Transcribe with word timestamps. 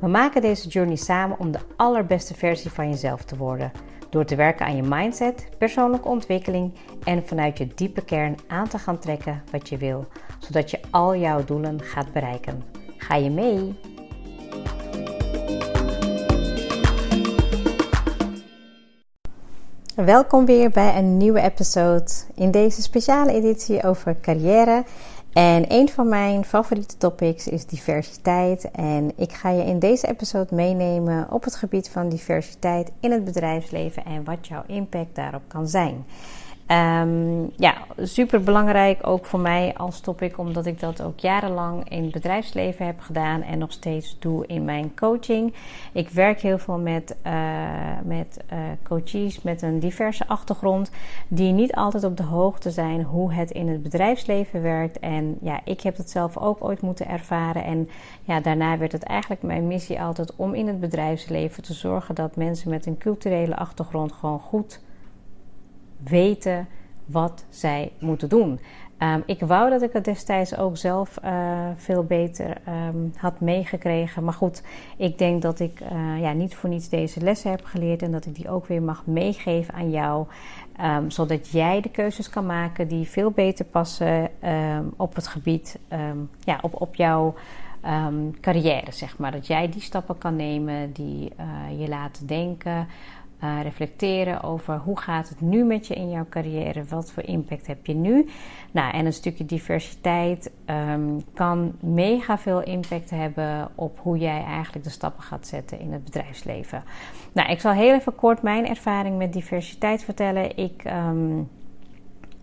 We 0.00 0.06
maken 0.08 0.40
deze 0.40 0.68
journey 0.68 0.96
samen 0.96 1.38
om 1.38 1.50
de 1.50 1.58
allerbeste 1.76 2.34
versie 2.34 2.70
van 2.70 2.88
jezelf 2.88 3.24
te 3.24 3.36
worden. 3.36 3.72
Door 4.10 4.24
te 4.24 4.36
werken 4.36 4.66
aan 4.66 4.76
je 4.76 4.82
mindset, 4.82 5.48
persoonlijke 5.58 6.08
ontwikkeling 6.08 6.74
en 7.04 7.26
vanuit 7.26 7.58
je 7.58 7.66
diepe 7.74 8.04
kern 8.04 8.36
aan 8.46 8.68
te 8.68 8.78
gaan 8.78 8.98
trekken 8.98 9.42
wat 9.50 9.68
je 9.68 9.76
wil, 9.76 10.06
zodat 10.38 10.70
je 10.70 10.80
al 10.90 11.16
jouw 11.16 11.44
doelen 11.44 11.82
gaat 11.82 12.12
bereiken. 12.12 12.62
Ga 12.96 13.14
je 13.14 13.30
mee? 13.30 13.76
Welkom 19.94 20.46
weer 20.46 20.70
bij 20.70 20.96
een 20.96 21.16
nieuwe 21.16 21.40
episode 21.40 22.10
in 22.34 22.50
deze 22.50 22.82
speciale 22.82 23.32
editie 23.32 23.82
over 23.82 24.16
carrière 24.20 24.84
en 25.34 25.72
een 25.72 25.88
van 25.88 26.08
mijn 26.08 26.44
favoriete 26.44 26.96
topics 26.96 27.48
is 27.48 27.66
diversiteit. 27.66 28.70
En 28.70 29.12
ik 29.16 29.32
ga 29.32 29.50
je 29.50 29.64
in 29.64 29.78
deze 29.78 30.06
episode 30.06 30.54
meenemen 30.54 31.30
op 31.30 31.44
het 31.44 31.54
gebied 31.54 31.88
van 31.88 32.08
diversiteit 32.08 32.92
in 33.00 33.12
het 33.12 33.24
bedrijfsleven 33.24 34.04
en 34.04 34.24
wat 34.24 34.46
jouw 34.46 34.62
impact 34.66 35.14
daarop 35.14 35.42
kan 35.48 35.68
zijn. 35.68 36.04
Um, 36.68 37.50
ja, 37.56 37.74
super 37.98 38.42
belangrijk 38.42 39.06
ook 39.06 39.26
voor 39.26 39.40
mij 39.40 39.74
als 39.76 40.00
topic, 40.00 40.38
omdat 40.38 40.66
ik 40.66 40.80
dat 40.80 41.02
ook 41.02 41.18
jarenlang 41.18 41.88
in 41.88 42.02
het 42.02 42.12
bedrijfsleven 42.12 42.86
heb 42.86 43.00
gedaan 43.00 43.42
en 43.42 43.58
nog 43.58 43.72
steeds 43.72 44.16
doe 44.18 44.46
in 44.46 44.64
mijn 44.64 44.94
coaching. 44.94 45.54
Ik 45.92 46.08
werk 46.08 46.40
heel 46.40 46.58
veel 46.58 46.78
met, 46.78 47.16
uh, 47.26 47.32
met 48.04 48.44
uh, 48.52 48.58
coaches 48.82 49.42
met 49.42 49.62
een 49.62 49.78
diverse 49.78 50.26
achtergrond, 50.28 50.90
die 51.28 51.52
niet 51.52 51.74
altijd 51.74 52.04
op 52.04 52.16
de 52.16 52.22
hoogte 52.22 52.70
zijn 52.70 53.02
hoe 53.02 53.32
het 53.32 53.50
in 53.50 53.68
het 53.68 53.82
bedrijfsleven 53.82 54.62
werkt. 54.62 54.98
En 54.98 55.36
ja, 55.40 55.60
ik 55.64 55.80
heb 55.80 55.96
het 55.96 56.10
zelf 56.10 56.36
ook 56.36 56.64
ooit 56.64 56.80
moeten 56.80 57.08
ervaren. 57.08 57.64
En 57.64 57.88
ja, 58.22 58.40
daarna 58.40 58.78
werd 58.78 58.92
het 58.92 59.02
eigenlijk 59.02 59.42
mijn 59.42 59.66
missie 59.66 60.02
altijd 60.02 60.36
om 60.36 60.54
in 60.54 60.66
het 60.66 60.80
bedrijfsleven 60.80 61.62
te 61.62 61.74
zorgen 61.74 62.14
dat 62.14 62.36
mensen 62.36 62.70
met 62.70 62.86
een 62.86 62.98
culturele 62.98 63.56
achtergrond 63.56 64.12
gewoon 64.12 64.40
goed 64.40 64.80
weten 65.98 66.68
wat 67.04 67.44
zij 67.48 67.92
moeten 67.98 68.28
doen. 68.28 68.60
Um, 68.98 69.22
ik 69.26 69.40
wou 69.40 69.70
dat 69.70 69.82
ik 69.82 69.92
het 69.92 70.04
destijds 70.04 70.56
ook 70.56 70.76
zelf 70.76 71.18
uh, 71.24 71.68
veel 71.76 72.04
beter 72.04 72.56
um, 72.88 73.12
had 73.16 73.40
meegekregen. 73.40 74.24
Maar 74.24 74.34
goed, 74.34 74.62
ik 74.96 75.18
denk 75.18 75.42
dat 75.42 75.60
ik 75.60 75.80
uh, 75.80 76.20
ja, 76.20 76.32
niet 76.32 76.54
voor 76.54 76.68
niets 76.68 76.88
deze 76.88 77.20
lessen 77.20 77.50
heb 77.50 77.64
geleerd 77.64 78.02
en 78.02 78.10
dat 78.10 78.26
ik 78.26 78.34
die 78.34 78.50
ook 78.50 78.66
weer 78.66 78.82
mag 78.82 79.06
meegeven 79.06 79.74
aan 79.74 79.90
jou. 79.90 80.26
Um, 80.80 81.10
zodat 81.10 81.48
jij 81.48 81.80
de 81.80 81.88
keuzes 81.88 82.30
kan 82.30 82.46
maken 82.46 82.88
die 82.88 83.08
veel 83.08 83.30
beter 83.30 83.64
passen 83.64 84.30
op 84.96 85.14
het 85.14 85.26
gebied, 85.26 85.78
ja, 86.38 86.58
op, 86.62 86.80
op 86.80 86.94
jouw 86.94 87.34
carrière, 88.40 88.92
zeg 88.92 89.18
maar. 89.18 89.32
Dat 89.32 89.46
jij 89.46 89.68
die 89.68 89.80
stappen 89.80 90.18
kan 90.18 90.36
nemen 90.36 90.92
die 90.92 91.32
uh, 91.40 91.80
je 91.80 91.88
laten 91.88 92.26
denken. 92.26 92.86
Uh, 93.44 93.62
reflecteren 93.62 94.42
over 94.42 94.76
hoe 94.76 94.98
gaat 94.98 95.28
het 95.28 95.40
nu 95.40 95.64
met 95.64 95.86
je 95.86 95.94
in 95.94 96.10
jouw 96.10 96.26
carrière, 96.28 96.84
wat 96.84 97.12
voor 97.12 97.22
impact 97.22 97.66
heb 97.66 97.86
je 97.86 97.94
nu. 97.94 98.28
Nou, 98.70 98.92
en 98.92 99.06
een 99.06 99.12
stukje 99.12 99.44
diversiteit 99.44 100.50
um, 100.66 101.24
kan 101.34 101.72
mega 101.80 102.38
veel 102.38 102.62
impact 102.62 103.10
hebben 103.10 103.68
op 103.74 103.98
hoe 104.02 104.18
jij 104.18 104.44
eigenlijk 104.44 104.84
de 104.84 104.90
stappen 104.90 105.22
gaat 105.22 105.46
zetten 105.46 105.80
in 105.80 105.92
het 105.92 106.04
bedrijfsleven. 106.04 106.82
Nou, 107.32 107.50
ik 107.50 107.60
zal 107.60 107.72
heel 107.72 107.94
even 107.94 108.14
kort 108.14 108.42
mijn 108.42 108.68
ervaring 108.68 109.18
met 109.18 109.32
diversiteit 109.32 110.04
vertellen. 110.04 110.56
Ik. 110.56 110.84
Um, 110.84 111.48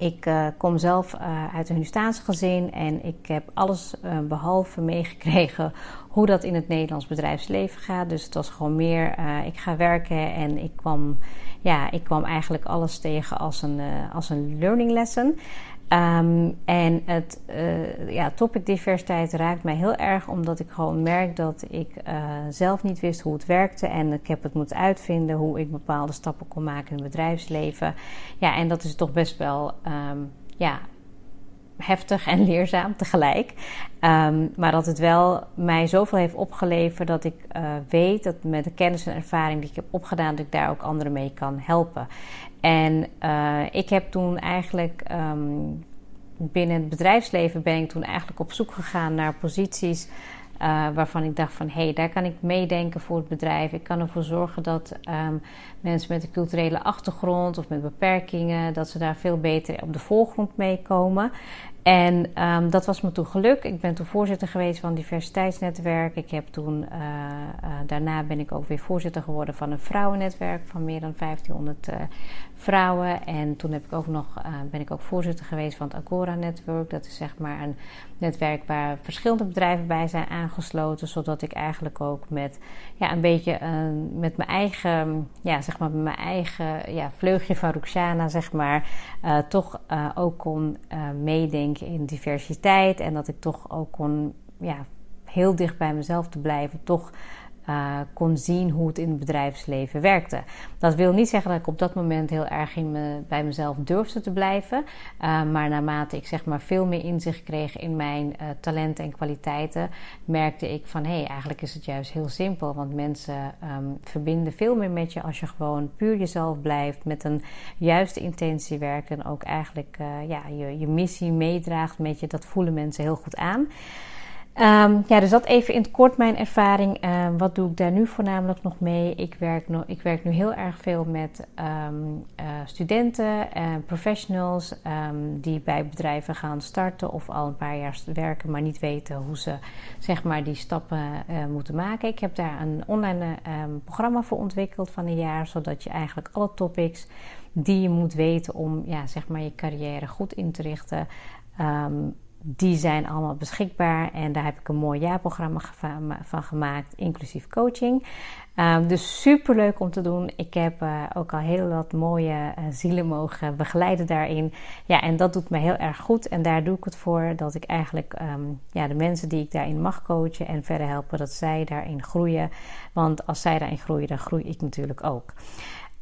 ik 0.01 0.25
uh, 0.25 0.47
kom 0.57 0.77
zelf 0.77 1.13
uh, 1.13 1.55
uit 1.55 1.69
een 1.69 1.75
Hindustaanse 1.75 2.21
gezin 2.21 2.71
en 2.71 3.05
ik 3.05 3.27
heb 3.27 3.49
alles 3.53 3.93
uh, 4.05 4.19
behalve 4.19 4.81
meegekregen 4.91 5.73
hoe 6.09 6.25
dat 6.25 6.43
in 6.43 6.55
het 6.55 6.67
Nederlands 6.67 7.07
bedrijfsleven 7.07 7.81
gaat. 7.81 8.09
Dus 8.09 8.23
het 8.23 8.33
was 8.33 8.49
gewoon 8.49 8.75
meer, 8.75 9.15
ik 9.45 9.57
ga 9.57 9.75
werken 9.75 10.33
en 10.33 10.57
ik 10.57 10.71
kwam, 10.75 11.17
ja, 11.61 11.91
ik 11.91 12.03
kwam 12.03 12.23
eigenlijk 12.23 12.65
alles 12.65 12.99
tegen 12.99 13.37
als 13.37 13.61
een, 13.61 13.81
als 14.13 14.29
een 14.29 14.57
learning 14.59 14.91
lesson. 14.91 15.39
Um, 15.93 16.57
en 16.65 17.01
het 17.05 17.41
uh, 17.49 18.09
ja, 18.09 18.31
topic 18.35 18.65
diversiteit 18.65 19.33
raakt 19.33 19.63
mij 19.63 19.75
heel 19.75 19.95
erg 19.95 20.27
omdat 20.27 20.59
ik 20.59 20.69
gewoon 20.69 21.01
merk 21.01 21.35
dat 21.35 21.65
ik 21.69 21.95
uh, 22.07 22.13
zelf 22.49 22.83
niet 22.83 22.99
wist 22.99 23.21
hoe 23.21 23.33
het 23.33 23.45
werkte. 23.45 23.87
En 23.87 24.13
ik 24.13 24.27
heb 24.27 24.43
het 24.43 24.53
moeten 24.53 24.77
uitvinden 24.77 25.35
hoe 25.35 25.59
ik 25.59 25.71
bepaalde 25.71 26.11
stappen 26.11 26.47
kon 26.47 26.63
maken 26.63 26.91
in 26.91 27.03
het 27.03 27.11
bedrijfsleven. 27.11 27.93
Ja, 28.37 28.55
en 28.55 28.67
dat 28.67 28.83
is 28.83 28.95
toch 28.95 29.11
best 29.11 29.37
wel 29.37 29.73
um, 30.11 30.31
ja, 30.57 30.79
heftig 31.77 32.27
en 32.27 32.43
leerzaam 32.43 32.95
tegelijk. 32.95 33.53
Um, 33.99 34.51
maar 34.55 34.71
dat 34.71 34.85
het 34.85 34.99
wel 34.99 35.43
mij 35.53 35.87
zoveel 35.87 36.17
heeft 36.17 36.35
opgeleverd 36.35 37.07
dat 37.07 37.23
ik 37.23 37.45
uh, 37.55 37.63
weet 37.89 38.23
dat 38.23 38.43
met 38.43 38.63
de 38.63 38.71
kennis 38.71 39.07
en 39.07 39.15
ervaring 39.15 39.59
die 39.59 39.69
ik 39.69 39.75
heb 39.75 39.85
opgedaan, 39.89 40.35
dat 40.35 40.45
ik 40.45 40.51
daar 40.51 40.69
ook 40.69 40.81
anderen 40.81 41.13
mee 41.13 41.31
kan 41.33 41.59
helpen. 41.59 42.07
En 42.61 43.07
uh, 43.23 43.63
ik 43.71 43.89
heb 43.89 44.11
toen 44.11 44.37
eigenlijk 44.37 45.03
um, 45.11 45.85
binnen 46.37 46.75
het 46.75 46.89
bedrijfsleven 46.89 47.61
ben 47.61 47.77
ik 47.77 47.89
toen 47.89 48.03
eigenlijk 48.03 48.39
op 48.39 48.51
zoek 48.51 48.71
gegaan 48.71 49.15
naar 49.15 49.33
posities 49.33 50.07
uh, 50.61 50.87
waarvan 50.93 51.23
ik 51.23 51.35
dacht 51.35 51.53
van 51.53 51.69
hé, 51.69 51.83
hey, 51.83 51.93
daar 51.93 52.09
kan 52.09 52.25
ik 52.25 52.35
meedenken 52.39 53.01
voor 53.01 53.17
het 53.17 53.27
bedrijf. 53.27 53.71
Ik 53.71 53.83
kan 53.83 53.99
ervoor 53.99 54.23
zorgen 54.23 54.63
dat 54.63 54.93
um, 55.09 55.41
mensen 55.79 56.13
met 56.13 56.23
een 56.23 56.31
culturele 56.31 56.83
achtergrond 56.83 57.57
of 57.57 57.69
met 57.69 57.81
beperkingen, 57.81 58.73
dat 58.73 58.89
ze 58.89 58.97
daar 58.97 59.15
veel 59.15 59.37
beter 59.37 59.83
op 59.83 59.93
de 59.93 59.99
voorgrond 59.99 60.57
meekomen. 60.57 61.31
En 61.83 62.43
um, 62.43 62.69
dat 62.69 62.85
was 62.85 63.01
me 63.01 63.11
toen 63.11 63.25
geluk. 63.25 63.63
Ik 63.63 63.79
ben 63.79 63.93
toen 63.93 64.05
voorzitter 64.05 64.47
geweest 64.47 64.79
van 64.79 64.93
diversiteitsnetwerk. 64.93 66.15
Ik 66.15 66.29
heb 66.31 66.47
toen, 66.47 66.85
uh, 66.91 66.97
uh, 66.97 67.69
daarna 67.85 68.23
ben 68.23 68.39
ik 68.39 68.51
ook 68.51 68.67
weer 68.67 68.79
voorzitter 68.79 69.21
geworden 69.21 69.55
van 69.55 69.71
een 69.71 69.79
vrouwennetwerk 69.79 70.61
van 70.65 70.83
meer 70.83 70.99
dan 70.99 71.13
1500 71.17 71.87
uh, 71.87 71.95
vrouwen. 72.55 73.25
En 73.25 73.55
toen 73.55 73.71
heb 73.71 73.85
ik 73.85 73.93
ook 73.93 74.07
nog, 74.07 74.25
ben 74.71 74.81
ik 74.81 74.91
ook 74.91 75.01
voorzitter 75.01 75.45
geweest 75.45 75.77
van 75.77 75.87
het 75.87 75.95
Agora 75.95 76.35
Network. 76.35 76.89
Dat 76.89 77.05
is 77.05 77.15
zeg 77.15 77.37
maar 77.37 77.61
een 77.61 77.75
netwerk 78.17 78.63
waar 78.65 78.97
verschillende 79.01 79.45
bedrijven 79.45 79.87
bij 79.87 80.07
zijn 80.07 80.27
aangesloten. 80.29 81.07
Zodat 81.07 81.41
ik 81.41 81.51
eigenlijk 81.51 82.01
ook 82.01 82.29
met 82.29 82.59
ja, 82.95 83.11
een 83.11 83.21
beetje 83.21 83.59
met 84.15 84.37
mijn 84.37 84.49
eigen, 84.49 85.27
ja, 85.41 85.61
zeg 85.61 85.79
maar 85.79 85.89
met 85.89 86.03
mijn 86.03 86.15
eigen 86.15 86.93
ja, 86.93 87.11
vleugje 87.17 87.55
van 87.55 87.69
Ruxana, 87.69 88.27
zeg 88.27 88.51
maar, 88.51 88.87
toch 89.49 89.79
ook 90.15 90.37
kon 90.37 90.77
meedenken 91.23 91.70
in 91.79 92.05
diversiteit. 92.05 92.99
En 92.99 93.13
dat 93.13 93.27
ik 93.27 93.39
toch 93.39 93.71
ook 93.71 93.91
kon, 93.91 94.33
ja, 94.57 94.85
heel 95.23 95.55
dicht 95.55 95.77
bij 95.77 95.93
mezelf 95.93 96.27
te 96.27 96.39
blijven, 96.39 96.83
toch 96.83 97.11
uh, 97.69 97.99
kon 98.13 98.37
zien 98.37 98.69
hoe 98.69 98.87
het 98.87 98.97
in 98.97 99.09
het 99.09 99.19
bedrijfsleven 99.19 100.01
werkte. 100.01 100.43
Dat 100.77 100.95
wil 100.95 101.13
niet 101.13 101.29
zeggen 101.29 101.51
dat 101.51 101.59
ik 101.59 101.67
op 101.67 101.79
dat 101.79 101.93
moment 101.93 102.29
heel 102.29 102.45
erg 102.45 102.75
in 102.75 102.91
me, 102.91 103.21
bij 103.27 103.43
mezelf 103.43 103.77
durfde 103.79 104.21
te 104.21 104.31
blijven. 104.31 104.83
Uh, 105.21 105.43
maar 105.43 105.69
naarmate 105.69 106.17
ik 106.17 106.27
zeg 106.27 106.45
maar 106.45 106.61
veel 106.61 106.85
meer 106.85 107.03
inzicht 107.03 107.43
kreeg 107.43 107.77
in 107.77 107.95
mijn 107.95 108.25
uh, 108.25 108.47
talenten 108.59 109.03
en 109.03 109.11
kwaliteiten, 109.11 109.89
merkte 110.25 110.73
ik 110.73 110.87
van 110.87 111.05
hé, 111.05 111.17
hey, 111.17 111.25
eigenlijk 111.25 111.61
is 111.61 111.73
het 111.73 111.85
juist 111.85 112.11
heel 112.11 112.29
simpel. 112.29 112.73
Want 112.73 112.93
mensen 112.93 113.55
um, 113.77 113.97
verbinden 114.03 114.53
veel 114.53 114.75
meer 114.75 114.91
met 114.91 115.13
je 115.13 115.21
als 115.21 115.39
je 115.39 115.47
gewoon 115.47 115.91
puur 115.95 116.17
jezelf 116.17 116.61
blijft, 116.61 117.05
met 117.05 117.23
een 117.23 117.43
juiste 117.77 118.19
intentie 118.19 118.77
werkt 118.77 119.09
en 119.09 119.25
ook 119.25 119.43
eigenlijk 119.43 119.97
ja, 120.27 120.41
je, 120.47 120.79
je 120.79 120.87
missie 120.87 121.31
meedraagt 121.31 121.99
met 121.99 122.19
je. 122.19 122.27
Dat 122.27 122.45
voelen 122.45 122.73
mensen 122.73 123.03
heel 123.03 123.15
goed 123.15 123.35
aan. 123.35 123.67
Um, 124.55 125.03
ja, 125.07 125.19
dus 125.19 125.29
dat 125.29 125.45
even 125.45 125.73
in 125.73 125.81
het 125.81 125.91
kort 125.91 126.17
mijn 126.17 126.37
ervaring. 126.37 127.05
Um, 127.05 127.37
wat 127.37 127.55
doe 127.55 127.69
ik 127.69 127.77
daar 127.77 127.91
nu 127.91 128.07
voornamelijk 128.07 128.63
nog 128.63 128.79
mee? 128.79 129.15
Ik 129.15 129.35
werk, 129.39 129.67
ik 129.85 130.01
werk 130.01 130.23
nu 130.23 130.31
heel 130.31 130.53
erg 130.53 130.77
veel 130.77 131.05
met 131.05 131.47
um, 131.87 132.25
uh, 132.39 132.45
studenten 132.65 133.53
en 133.53 133.85
professionals 133.85 134.75
die 135.33 135.59
bij 135.59 135.85
bedrijven 135.85 136.35
gaan 136.35 136.61
starten 136.61 137.11
of 137.11 137.29
al 137.29 137.47
een 137.47 137.55
paar 137.55 137.77
jaar 137.77 137.99
werken, 138.13 138.51
maar 138.51 138.61
niet 138.61 138.79
weten 138.79 139.15
hoe 139.15 139.37
ze 139.37 139.55
zeg 139.99 140.23
maar 140.23 140.43
die 140.43 140.55
stappen 140.55 141.23
uh, 141.29 141.45
moeten 141.45 141.75
maken. 141.75 142.09
Ik 142.09 142.19
heb 142.19 142.35
daar 142.35 142.61
een 142.61 142.83
online 142.85 143.37
programma 143.83 144.21
voor 144.21 144.37
ontwikkeld 144.37 144.89
van 144.89 145.07
een 145.07 145.17
jaar, 145.17 145.47
zodat 145.47 145.83
je 145.83 145.89
eigenlijk 145.89 146.29
alle 146.31 146.51
topics 146.55 147.07
die 147.51 147.81
je 147.81 147.89
moet 147.89 148.13
weten 148.13 148.53
om 148.53 148.83
ja, 148.85 149.07
zeg 149.07 149.27
maar 149.27 149.41
je 149.41 149.55
carrière 149.55 150.07
goed 150.07 150.33
in 150.33 150.51
te 150.51 150.61
richten 150.61 151.07
die 152.43 152.75
zijn 152.75 153.07
allemaal 153.07 153.35
beschikbaar 153.35 154.11
en 154.13 154.31
daar 154.31 154.43
heb 154.43 154.59
ik 154.59 154.67
een 154.67 154.75
mooi 154.75 154.99
jaarprogramma 154.99 155.61
van 156.23 156.43
gemaakt, 156.43 156.93
inclusief 156.95 157.47
coaching. 157.47 158.05
Um, 158.55 158.87
dus 158.87 159.21
super 159.21 159.55
leuk 159.55 159.79
om 159.79 159.91
te 159.91 160.01
doen. 160.01 160.31
Ik 160.35 160.53
heb 160.53 160.81
uh, 160.81 161.03
ook 161.13 161.33
al 161.33 161.39
heel 161.39 161.67
wat 161.67 161.91
mooie 161.93 162.53
uh, 162.59 162.65
zielen 162.69 163.07
mogen 163.07 163.55
begeleiden 163.55 164.05
daarin. 164.05 164.53
Ja, 164.85 165.01
en 165.01 165.17
dat 165.17 165.33
doet 165.33 165.49
me 165.49 165.57
heel 165.57 165.75
erg 165.75 165.97
goed. 165.97 166.27
En 166.27 166.41
daar 166.41 166.63
doe 166.63 166.77
ik 166.77 166.83
het 166.83 166.95
voor 166.95 167.33
dat 167.35 167.55
ik 167.55 167.63
eigenlijk 167.63 168.13
um, 168.21 168.59
ja, 168.71 168.87
de 168.87 168.93
mensen 168.93 169.29
die 169.29 169.43
ik 169.43 169.51
daarin 169.51 169.81
mag 169.81 170.01
coachen 170.01 170.47
en 170.47 170.63
verder 170.63 170.87
helpen, 170.87 171.17
dat 171.17 171.31
zij 171.31 171.63
daarin 171.63 172.03
groeien. 172.03 172.49
Want 172.93 173.27
als 173.27 173.41
zij 173.41 173.59
daarin 173.59 173.77
groeien, 173.77 174.07
dan 174.07 174.17
groei 174.17 174.43
ik 174.43 174.61
natuurlijk 174.61 175.03
ook. 175.03 175.33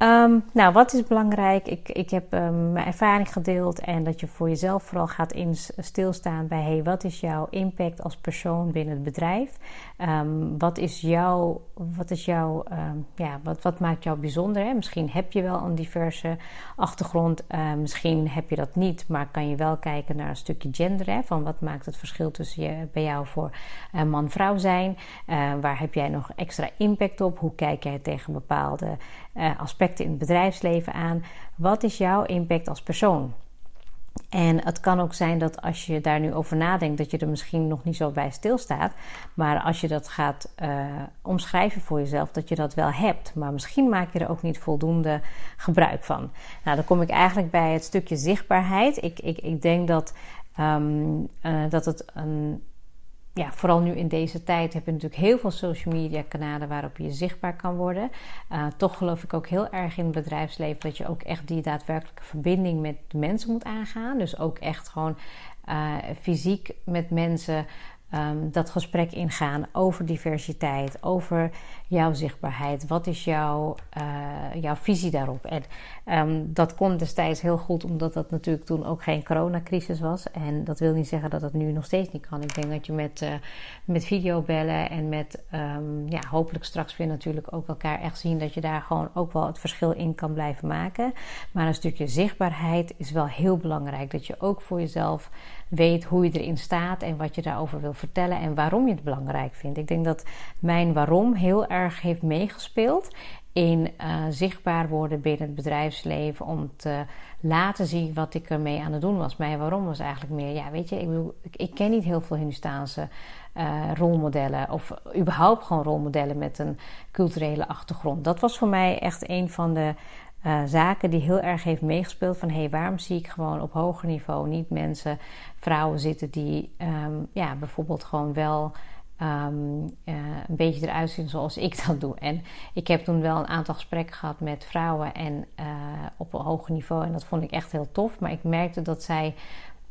Um, 0.01 0.44
nou, 0.54 0.74
wat 0.74 0.94
is 0.94 1.07
belangrijk? 1.07 1.68
Ik, 1.68 1.90
ik 1.90 2.10
heb 2.10 2.34
um, 2.34 2.72
mijn 2.72 2.86
ervaring 2.86 3.34
gedeeld 3.34 3.80
en 3.80 4.04
dat 4.04 4.19
je 4.19 4.28
voor 4.28 4.50
jezelf 4.50 4.84
vooral 4.84 5.07
gaat 5.07 5.31
in 5.31 5.56
stilstaan 5.78 6.48
bij: 6.48 6.62
hey, 6.62 6.84
wat 6.84 7.04
is 7.04 7.19
jouw 7.19 7.48
impact 7.50 8.04
als 8.04 8.18
persoon 8.18 8.72
binnen 8.72 8.94
het 8.94 9.04
bedrijf? 9.04 9.57
Um, 10.01 10.57
wat 10.57 10.78
is 10.78 11.01
jouw, 11.01 11.62
wat 11.74 12.12
is 12.12 12.25
jouw, 12.25 12.63
ja, 13.16 13.40
wat, 13.44 13.62
wat 13.62 13.80
maakt 13.80 14.04
jou 14.04 14.19
bijzonder? 14.19 14.63
Hè? 14.63 14.74
Misschien 14.74 15.10
heb 15.10 15.31
je 15.31 15.42
wel 15.42 15.62
een 15.62 15.75
diverse 15.75 16.38
achtergrond, 16.75 17.44
uh, 17.50 17.74
misschien 17.74 18.30
heb 18.30 18.50
je 18.50 18.56
dat 18.56 18.75
niet, 18.75 19.06
maar 19.07 19.28
kan 19.31 19.50
je 19.50 19.56
wel 19.56 19.78
kijken 19.78 20.16
naar 20.16 20.30
een 20.30 20.36
stukje 20.36 20.69
gender. 20.72 21.06
Hè? 21.06 21.22
Van 21.24 21.44
wat 21.44 21.62
maakt 21.62 21.86
het 21.86 21.98
verschil 21.98 22.31
tussen 22.31 22.63
je, 22.63 22.88
bij 22.94 23.04
jou 23.04 23.28
voor 23.28 23.51
uh, 23.96 24.04
man-vrouw 24.04 24.57
zijn? 24.57 24.98
Uh, 25.28 25.54
waar 25.62 25.80
heb 25.80 25.94
jij 25.94 26.10
nog 26.10 26.31
extra 26.36 26.69
impact 26.78 27.22
op? 27.22 27.40
Hoe 27.40 27.56
kijk 27.56 27.84
jij 27.84 28.00
tegen 28.00 28.34
bepaalde 28.34 28.98
uh, 29.40 29.60
aspecten 29.60 30.06
in 30.06 30.10
het 30.10 30.19
bedrijfsleven 30.19 30.94
aan. 30.94 31.24
Wat 31.56 31.84
is 31.84 31.98
jouw 31.98 32.24
impact 32.24 32.68
als 32.68 32.81
persoon? 32.81 33.34
En 34.30 34.66
het 34.66 34.80
kan 34.80 35.00
ook 35.00 35.14
zijn 35.14 35.38
dat 35.38 35.62
als 35.62 35.86
je 35.86 36.02
daar 36.02 36.20
nu 36.20 36.34
over 36.34 36.58
nadenkt, 36.58 36.98
dat 36.98 37.12
je 37.12 37.18
er 37.18 37.28
misschien 37.28 37.68
nog 37.68 37.84
niet 37.84 37.96
zo 37.96 38.12
bij 38.12 38.31
stilstaat. 38.31 38.92
Maar 39.34 39.62
als 39.62 39.81
je 39.81 39.88
dat 39.88 40.08
gaat 40.08 40.54
uh, 40.64 40.86
omschrijven 41.22 41.81
voor 41.81 42.00
jezelf, 42.00 42.31
dat 42.31 42.50
je 42.50 42.56
dat 42.56 42.74
wel 42.74 42.92
hebt. 42.92 43.36
Maar 43.36 43.54
misschien 43.54 43.90
maak 43.90 44.14
je 44.14 44.20
er 44.20 44.30
ook 44.30 44.42
niet 44.42 44.60
voldoende 44.60 45.22
gebruik 45.58 46.04
van. 46.04 46.31
Nou, 46.64 46.76
dan 46.76 46.86
kom 46.86 47.02
ik 47.02 47.10
eigenlijk 47.10 47.52
bij 47.52 47.74
het 47.74 47.84
stukje 47.84 48.16
zichtbaarheid. 48.16 49.04
Ik, 49.04 49.20
ik, 49.20 49.38
ik 49.38 49.62
denk 49.62 49.88
dat, 49.88 50.14
um, 50.60 51.28
uh, 51.44 51.70
dat 51.70 51.86
het 51.86 52.06
een 52.14 52.64
ja, 53.39 53.51
vooral 53.51 53.80
nu 53.80 53.91
in 53.91 54.07
deze 54.07 54.44
tijd 54.44 54.74
heb 54.74 54.86
je 54.86 54.91
natuurlijk 54.91 55.21
heel 55.21 55.38
veel 55.38 55.51
social 55.51 55.94
media 55.94 56.24
kanalen 56.27 56.68
waarop 56.68 56.97
je 56.97 57.12
zichtbaar 57.12 57.56
kan 57.56 57.75
worden. 57.75 58.12
Uh, 58.51 58.65
toch 58.77 58.97
geloof 58.97 59.24
ik 59.24 59.33
ook 59.33 59.47
heel 59.47 59.69
erg 59.69 59.97
in 59.97 60.03
het 60.03 60.13
bedrijfsleven 60.13 60.80
dat 60.80 60.97
je 60.97 61.07
ook 61.07 61.21
echt 61.21 61.47
die 61.47 61.62
daadwerkelijke 61.62 62.24
verbinding 62.24 62.81
met 62.81 62.97
mensen 63.13 63.51
moet 63.51 63.63
aangaan. 63.63 64.18
Dus 64.18 64.39
ook 64.39 64.57
echt 64.57 64.88
gewoon 64.88 65.18
uh, 65.69 65.95
fysiek 66.21 66.71
met 66.83 67.09
mensen 67.09 67.65
um, 68.13 68.51
dat 68.51 68.69
gesprek 68.69 69.11
ingaan 69.11 69.65
over 69.71 70.06
diversiteit, 70.06 71.03
over 71.03 71.51
jouw 71.88 72.13
zichtbaarheid. 72.13 72.88
Wat 72.88 73.07
is 73.07 73.23
jouw, 73.23 73.75
uh, 73.97 74.61
jouw 74.61 74.75
visie 74.75 75.11
daarop? 75.11 75.45
En 75.45 75.63
um, 76.06 76.53
dat 76.53 76.75
kon 76.75 76.97
destijds 76.97 77.41
heel 77.41 77.57
goed, 77.57 77.83
omdat 77.83 78.13
dat 78.13 78.31
natuurlijk 78.31 78.65
toen 78.65 78.85
ook 78.85 79.03
geen 79.03 79.23
coronacrisis 79.23 80.00
was. 80.00 80.31
En 80.31 80.63
dat 80.63 80.79
wil 80.79 80.94
niet 80.94 81.07
zeggen 81.07 81.29
dat 81.29 81.41
het 81.41 81.53
nu 81.53 81.71
nog 81.71 81.85
steeds 81.85 82.11
niet 82.11 82.27
kan. 82.27 82.41
Ik 82.41 82.56
denk 82.56 82.69
dat 82.69 82.85
je 82.85 82.94
met, 82.94 83.21
uh, 83.21 83.29
met 83.85 84.06
videobellen 84.06 84.89
en 84.89 85.09
met 85.09 85.44
um, 85.53 86.09
ja, 86.09 86.21
hopelijk 86.29 86.65
straks 86.65 86.97
weer 86.97 87.07
natuurlijk 87.07 87.53
ook 87.53 87.67
elkaar 87.67 88.01
echt 88.01 88.19
zien 88.19 88.39
dat 88.39 88.53
je 88.53 88.61
daar 88.61 88.81
gewoon 88.81 89.09
ook 89.13 89.33
wel 89.33 89.45
het 89.45 89.59
verschil 89.59 89.91
in 89.91 90.15
kan 90.15 90.33
blijven 90.33 90.67
maken. 90.67 91.13
Maar 91.51 91.67
een 91.67 91.73
stukje 91.73 92.07
zichtbaarheid 92.07 92.94
is 92.97 93.11
wel 93.11 93.27
heel 93.27 93.57
belangrijk. 93.57 94.11
Dat 94.11 94.27
je 94.27 94.35
ook 94.39 94.61
voor 94.61 94.79
jezelf 94.79 95.29
weet 95.69 96.04
hoe 96.04 96.24
je 96.24 96.31
erin 96.31 96.57
staat 96.57 97.01
en 97.01 97.18
wat 97.18 97.36
je 97.36 97.42
daarover 97.42 97.81
wil 97.81 97.94
vertellen 97.94 98.39
en 98.39 98.56
waarom 98.56 98.88
je 98.88 98.94
het 98.94 99.04
belangrijk 99.04 99.56
vindt. 99.56 99.77
Ik 99.77 99.88
denk 99.88 100.06
dat 100.06 100.25
mijn 100.60 100.94
waarom 100.94 101.33
heel 101.33 101.68
erg 101.68 102.01
heeft 102.01 102.21
meegespeeld 102.21 103.16
in 103.54 103.92
uh, 104.01 104.24
zichtbaar 104.30 104.89
worden 104.89 105.21
binnen 105.21 105.48
het 105.48 105.56
bedrijfsleven 105.56 106.45
om 106.45 106.71
te 106.75 107.06
laten 107.39 107.86
zien 107.86 108.13
wat 108.13 108.33
ik 108.33 108.50
ermee 108.50 108.81
aan 108.81 108.92
het 108.92 109.01
doen 109.01 109.18
was. 109.18 109.38
Mijn 109.38 109.60
waarom 109.60 109.86
was 109.86 110.00
eigenlijk 110.00 110.33
meer, 110.33 110.54
ja, 110.54 110.71
weet 110.71 110.89
je, 110.89 111.31
ik, 111.42 111.56
ik, 111.56 111.74
ken 111.74 111.89
niet 111.89 112.04
heel 112.04 112.21
veel 112.21 112.38
Hindustaanse 112.38 113.07
uh, 113.57 113.92
rolmodellen 113.95 114.71
of 114.71 114.94
überhaupt 115.18 115.66
gewoon 115.66 115.83
rolmodellen 115.83 116.38
met 116.38 116.60
een 116.60 116.77
culturele 117.12 117.68
achtergrond. 117.68 118.24
Dat 118.24 118.39
was 118.39 118.57
voor 118.57 118.68
mij 118.68 119.00
echt 119.00 119.30
een 119.30 119.50
van 119.50 119.74
de 119.74 119.94
uh, 120.45 120.62
zaken 120.65 121.09
die 121.09 121.21
heel 121.21 121.39
erg 121.39 121.63
heeft 121.63 121.81
meegespeeld. 121.81 122.38
Van 122.38 122.50
hé, 122.50 122.59
hey, 122.59 122.69
waarom 122.69 123.00
zie 123.00 123.18
ik 123.18 123.27
gewoon 123.27 123.62
op 123.62 123.74
hoger 123.74 124.07
niveau 124.07 124.47
niet 124.47 124.69
mensen, 124.69 125.19
vrouwen 125.56 126.00
zitten 126.00 126.30
die 126.30 126.75
um, 126.77 127.27
ja, 127.33 127.56
bijvoorbeeld 127.56 128.03
gewoon 128.03 128.33
wel 128.33 128.71
um, 129.21 129.81
uh, 130.06 130.15
een 130.47 130.56
beetje 130.56 130.88
eruit 130.88 131.09
zien 131.09 131.30
zoals 131.30 131.57
ik 131.57 131.86
dat 131.86 132.01
doe. 132.01 132.15
En 132.19 132.41
ik 132.74 132.88
heb 132.88 133.03
toen 133.03 133.21
wel 133.21 133.38
een 133.38 133.47
aantal 133.47 133.74
gesprekken 133.74 134.15
gehad 134.15 134.39
met 134.39 134.65
vrouwen 134.65 135.13
en 135.13 135.45
uh, 135.59 135.65
op 136.18 136.33
een 136.33 136.42
hoger 136.42 136.74
niveau. 136.74 137.06
En 137.06 137.12
dat 137.12 137.25
vond 137.25 137.44
ik 137.44 137.51
echt 137.51 137.71
heel 137.71 137.92
tof. 137.92 138.19
Maar 138.19 138.31
ik 138.31 138.44
merkte 138.44 138.81
dat 138.81 139.03
zij 139.03 139.35